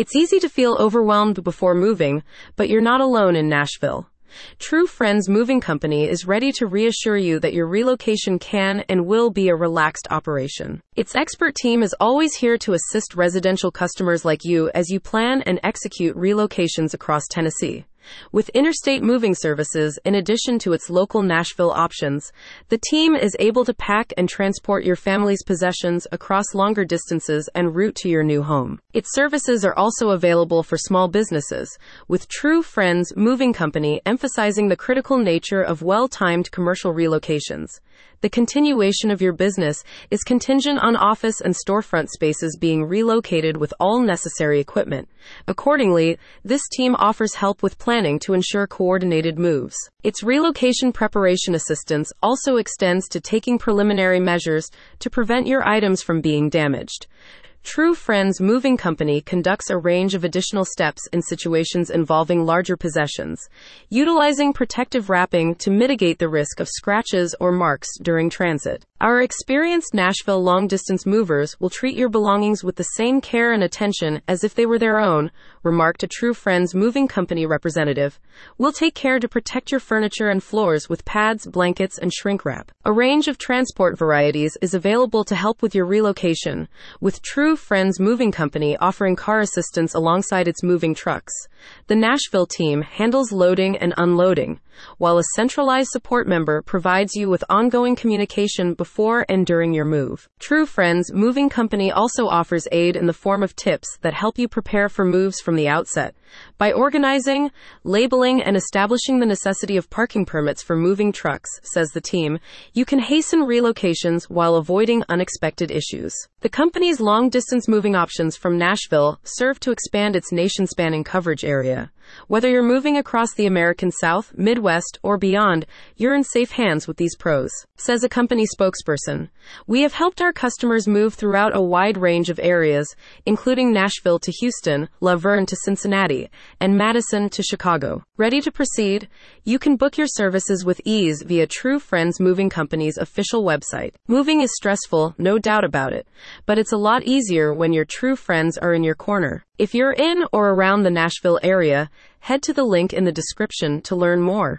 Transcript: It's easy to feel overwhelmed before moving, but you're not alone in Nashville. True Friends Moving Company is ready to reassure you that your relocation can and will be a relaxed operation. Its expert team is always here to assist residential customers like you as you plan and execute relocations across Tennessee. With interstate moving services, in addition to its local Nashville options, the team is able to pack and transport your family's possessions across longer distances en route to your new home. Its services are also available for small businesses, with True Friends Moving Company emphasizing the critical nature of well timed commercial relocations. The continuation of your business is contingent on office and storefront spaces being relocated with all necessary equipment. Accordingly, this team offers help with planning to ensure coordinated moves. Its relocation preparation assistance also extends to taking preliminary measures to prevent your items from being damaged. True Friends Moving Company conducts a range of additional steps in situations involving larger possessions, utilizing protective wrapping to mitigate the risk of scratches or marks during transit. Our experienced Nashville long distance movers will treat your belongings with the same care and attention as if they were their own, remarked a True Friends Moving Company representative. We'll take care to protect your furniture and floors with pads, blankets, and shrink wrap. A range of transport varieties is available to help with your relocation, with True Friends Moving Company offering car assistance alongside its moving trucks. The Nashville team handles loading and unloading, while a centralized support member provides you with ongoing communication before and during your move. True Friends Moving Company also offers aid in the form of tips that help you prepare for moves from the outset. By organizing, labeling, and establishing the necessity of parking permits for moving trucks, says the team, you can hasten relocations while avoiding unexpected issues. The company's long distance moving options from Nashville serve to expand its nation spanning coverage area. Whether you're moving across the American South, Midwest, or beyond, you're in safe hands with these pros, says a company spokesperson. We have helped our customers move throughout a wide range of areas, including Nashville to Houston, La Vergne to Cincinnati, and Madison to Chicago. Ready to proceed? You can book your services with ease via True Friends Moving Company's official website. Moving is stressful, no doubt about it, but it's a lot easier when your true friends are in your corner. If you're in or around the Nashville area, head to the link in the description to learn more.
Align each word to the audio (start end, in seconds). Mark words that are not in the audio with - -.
It's 0.00 0.16
easy 0.16 0.38
to 0.38 0.48
feel 0.48 0.78
overwhelmed 0.80 1.44
before 1.44 1.74
moving, 1.74 2.22
but 2.56 2.70
you're 2.70 2.80
not 2.80 3.02
alone 3.02 3.36
in 3.36 3.50
Nashville. 3.50 4.08
True 4.58 4.86
Friends 4.86 5.28
Moving 5.28 5.60
Company 5.60 6.08
is 6.08 6.26
ready 6.26 6.52
to 6.52 6.66
reassure 6.66 7.18
you 7.18 7.38
that 7.40 7.52
your 7.52 7.66
relocation 7.66 8.38
can 8.38 8.82
and 8.88 9.04
will 9.04 9.28
be 9.28 9.50
a 9.50 9.54
relaxed 9.54 10.08
operation. 10.10 10.80
Its 10.96 11.14
expert 11.14 11.54
team 11.54 11.82
is 11.82 11.94
always 12.00 12.34
here 12.34 12.56
to 12.56 12.72
assist 12.72 13.14
residential 13.14 13.70
customers 13.70 14.24
like 14.24 14.42
you 14.42 14.70
as 14.74 14.88
you 14.88 15.00
plan 15.00 15.42
and 15.42 15.60
execute 15.62 16.16
relocations 16.16 16.94
across 16.94 17.24
Tennessee. 17.28 17.84
With 18.32 18.48
interstate 18.50 19.02
moving 19.02 19.34
services, 19.34 19.98
in 20.04 20.14
addition 20.14 20.58
to 20.60 20.72
its 20.72 20.90
local 20.90 21.22
Nashville 21.22 21.70
options, 21.70 22.32
the 22.68 22.80
team 22.90 23.14
is 23.14 23.36
able 23.38 23.64
to 23.64 23.74
pack 23.74 24.12
and 24.16 24.28
transport 24.28 24.84
your 24.84 24.96
family's 24.96 25.42
possessions 25.42 26.06
across 26.12 26.54
longer 26.54 26.84
distances 26.84 27.48
en 27.54 27.72
route 27.72 27.94
to 27.96 28.08
your 28.08 28.22
new 28.22 28.42
home. 28.42 28.80
Its 28.92 29.14
services 29.14 29.64
are 29.64 29.76
also 29.76 30.10
available 30.10 30.62
for 30.62 30.76
small 30.76 31.08
businesses, 31.08 31.78
with 32.08 32.28
True 32.28 32.62
Friends 32.62 33.12
Moving 33.16 33.52
Company 33.52 34.00
emphasizing 34.06 34.68
the 34.68 34.76
critical 34.76 35.18
nature 35.18 35.62
of 35.62 35.82
well 35.82 36.08
timed 36.08 36.50
commercial 36.50 36.92
relocations. 36.92 37.80
The 38.22 38.28
continuation 38.28 39.10
of 39.10 39.22
your 39.22 39.32
business 39.32 39.82
is 40.10 40.24
contingent 40.24 40.78
on 40.80 40.94
office 40.94 41.40
and 41.40 41.54
storefront 41.54 42.10
spaces 42.10 42.58
being 42.60 42.84
relocated 42.84 43.56
with 43.56 43.72
all 43.80 43.98
necessary 43.98 44.60
equipment. 44.60 45.08
Accordingly, 45.48 46.18
this 46.44 46.60
team 46.68 46.94
offers 46.96 47.36
help 47.36 47.62
with 47.62 47.78
planning 47.78 48.18
to 48.18 48.34
ensure 48.34 48.66
coordinated 48.66 49.38
moves. 49.38 49.74
Its 50.02 50.22
relocation 50.22 50.92
preparation 50.92 51.54
assistance 51.54 52.12
also 52.22 52.56
extends 52.56 53.08
to 53.08 53.20
taking 53.20 53.56
preliminary 53.56 54.20
measures 54.20 54.70
to 54.98 55.08
prevent 55.08 55.46
your 55.46 55.66
items 55.66 56.02
from 56.02 56.20
being 56.20 56.50
damaged. 56.50 57.06
True 57.62 57.94
Friends 57.94 58.40
Moving 58.40 58.78
Company 58.78 59.20
conducts 59.20 59.68
a 59.68 59.76
range 59.76 60.14
of 60.14 60.24
additional 60.24 60.64
steps 60.64 61.06
in 61.12 61.20
situations 61.20 61.90
involving 61.90 62.46
larger 62.46 62.74
possessions, 62.76 63.48
utilizing 63.90 64.54
protective 64.54 65.10
wrapping 65.10 65.54
to 65.56 65.70
mitigate 65.70 66.18
the 66.18 66.28
risk 66.28 66.58
of 66.58 66.68
scratches 66.68 67.34
or 67.38 67.52
marks 67.52 67.88
during 68.02 68.30
transit. 68.30 68.86
Our 69.00 69.22
experienced 69.22 69.94
Nashville 69.94 70.42
long 70.42 70.68
distance 70.68 71.06
movers 71.06 71.58
will 71.60 71.70
treat 71.70 71.96
your 71.96 72.08
belongings 72.08 72.64
with 72.64 72.76
the 72.76 72.82
same 72.82 73.20
care 73.20 73.52
and 73.52 73.62
attention 73.62 74.20
as 74.26 74.42
if 74.42 74.54
they 74.54 74.66
were 74.66 74.78
their 74.78 74.98
own, 74.98 75.30
remarked 75.62 76.02
a 76.02 76.08
True 76.08 76.34
Friends 76.34 76.74
Moving 76.74 77.08
Company 77.08 77.46
representative. 77.46 78.18
We'll 78.58 78.72
take 78.72 78.94
care 78.94 79.18
to 79.20 79.28
protect 79.28 79.70
your 79.70 79.80
furniture 79.80 80.28
and 80.28 80.42
floors 80.42 80.88
with 80.88 81.04
pads, 81.04 81.46
blankets, 81.46 81.98
and 81.98 82.12
shrink 82.12 82.44
wrap. 82.44 82.72
A 82.84 82.92
range 82.92 83.28
of 83.28 83.38
transport 83.38 83.98
varieties 83.98 84.56
is 84.60 84.74
available 84.74 85.24
to 85.24 85.34
help 85.34 85.62
with 85.62 85.74
your 85.74 85.86
relocation, 85.86 86.68
with 87.00 87.22
True 87.22 87.49
Friends 87.56 87.98
Moving 87.98 88.30
Company 88.32 88.76
offering 88.76 89.16
car 89.16 89.40
assistance 89.40 89.94
alongside 89.94 90.46
its 90.46 90.62
moving 90.62 90.94
trucks. 90.94 91.32
The 91.86 91.96
Nashville 91.96 92.46
team 92.46 92.82
handles 92.82 93.32
loading 93.32 93.76
and 93.76 93.94
unloading, 93.96 94.60
while 94.98 95.18
a 95.18 95.24
centralized 95.34 95.90
support 95.90 96.26
member 96.26 96.62
provides 96.62 97.14
you 97.14 97.28
with 97.28 97.44
ongoing 97.48 97.96
communication 97.96 98.74
before 98.74 99.26
and 99.28 99.46
during 99.46 99.72
your 99.72 99.84
move. 99.84 100.28
True 100.38 100.66
Friends 100.66 101.12
Moving 101.12 101.48
Company 101.48 101.90
also 101.90 102.26
offers 102.26 102.68
aid 102.72 102.96
in 102.96 103.06
the 103.06 103.12
form 103.12 103.42
of 103.42 103.56
tips 103.56 103.98
that 104.02 104.14
help 104.14 104.38
you 104.38 104.48
prepare 104.48 104.88
for 104.88 105.04
moves 105.04 105.40
from 105.40 105.56
the 105.56 105.68
outset. 105.68 106.14
By 106.58 106.72
organizing, 106.72 107.50
labeling, 107.82 108.40
and 108.40 108.56
establishing 108.56 109.18
the 109.18 109.26
necessity 109.26 109.76
of 109.76 109.90
parking 109.90 110.24
permits 110.24 110.62
for 110.62 110.76
moving 110.76 111.10
trucks, 111.12 111.50
says 111.62 111.90
the 111.90 112.00
team, 112.00 112.38
you 112.72 112.84
can 112.84 113.00
hasten 113.00 113.40
relocations 113.40 114.24
while 114.24 114.54
avoiding 114.54 115.02
unexpected 115.08 115.70
issues. 115.70 116.14
The 116.40 116.48
company's 116.48 117.00
long 117.00 117.30
distance 117.30 117.66
moving 117.66 117.96
options 117.96 118.36
from 118.36 118.58
Nashville 118.58 119.18
serve 119.24 119.58
to 119.60 119.72
expand 119.72 120.14
its 120.14 120.32
nation 120.32 120.66
spanning 120.66 121.04
coverage 121.04 121.44
area. 121.44 121.90
Whether 122.26 122.48
you're 122.48 122.62
moving 122.62 122.96
across 122.96 123.34
the 123.34 123.46
American 123.46 123.90
South, 123.90 124.32
Midwest, 124.36 124.69
or 125.02 125.18
beyond, 125.18 125.66
you're 125.96 126.14
in 126.14 126.24
safe 126.24 126.52
hands 126.52 126.86
with 126.86 126.96
these 126.96 127.16
pros, 127.16 127.50
says 127.76 128.04
a 128.04 128.08
company 128.08 128.46
spokesperson. 128.46 129.28
We 129.66 129.82
have 129.82 129.94
helped 129.94 130.20
our 130.20 130.32
customers 130.32 130.86
move 130.86 131.14
throughout 131.14 131.56
a 131.56 131.62
wide 131.62 131.96
range 131.96 132.30
of 132.30 132.38
areas, 132.40 132.94
including 133.26 133.72
Nashville 133.72 134.18
to 134.20 134.32
Houston, 134.40 134.88
La 135.00 135.16
Vergne 135.16 135.46
to 135.46 135.56
Cincinnati, 135.64 136.30
and 136.60 136.76
Madison 136.76 137.28
to 137.30 137.42
Chicago. 137.42 138.04
Ready 138.16 138.40
to 138.40 138.52
proceed? 138.52 139.08
You 139.44 139.58
can 139.58 139.76
book 139.76 139.96
your 139.96 140.06
services 140.06 140.64
with 140.64 140.80
ease 140.84 141.22
via 141.22 141.46
True 141.46 141.78
Friends 141.78 142.20
Moving 142.20 142.50
Company's 142.50 142.98
official 142.98 143.42
website. 143.42 143.94
Moving 144.06 144.40
is 144.40 144.54
stressful, 144.54 145.14
no 145.18 145.38
doubt 145.38 145.64
about 145.64 145.92
it, 145.92 146.06
but 146.46 146.58
it's 146.58 146.72
a 146.72 146.76
lot 146.76 147.04
easier 147.04 147.52
when 147.52 147.72
your 147.72 147.84
true 147.84 148.16
friends 148.16 148.56
are 148.58 148.74
in 148.74 148.84
your 148.84 148.94
corner. 148.94 149.44
If 149.58 149.74
you're 149.74 149.92
in 149.92 150.24
or 150.32 150.50
around 150.50 150.84
the 150.84 150.90
Nashville 150.90 151.38
area, 151.42 151.90
head 152.20 152.42
to 152.44 152.54
the 152.54 152.64
link 152.64 152.94
in 152.94 153.04
the 153.04 153.12
description 153.12 153.82
to 153.82 153.94
learn 153.94 154.22
more. 154.22 154.58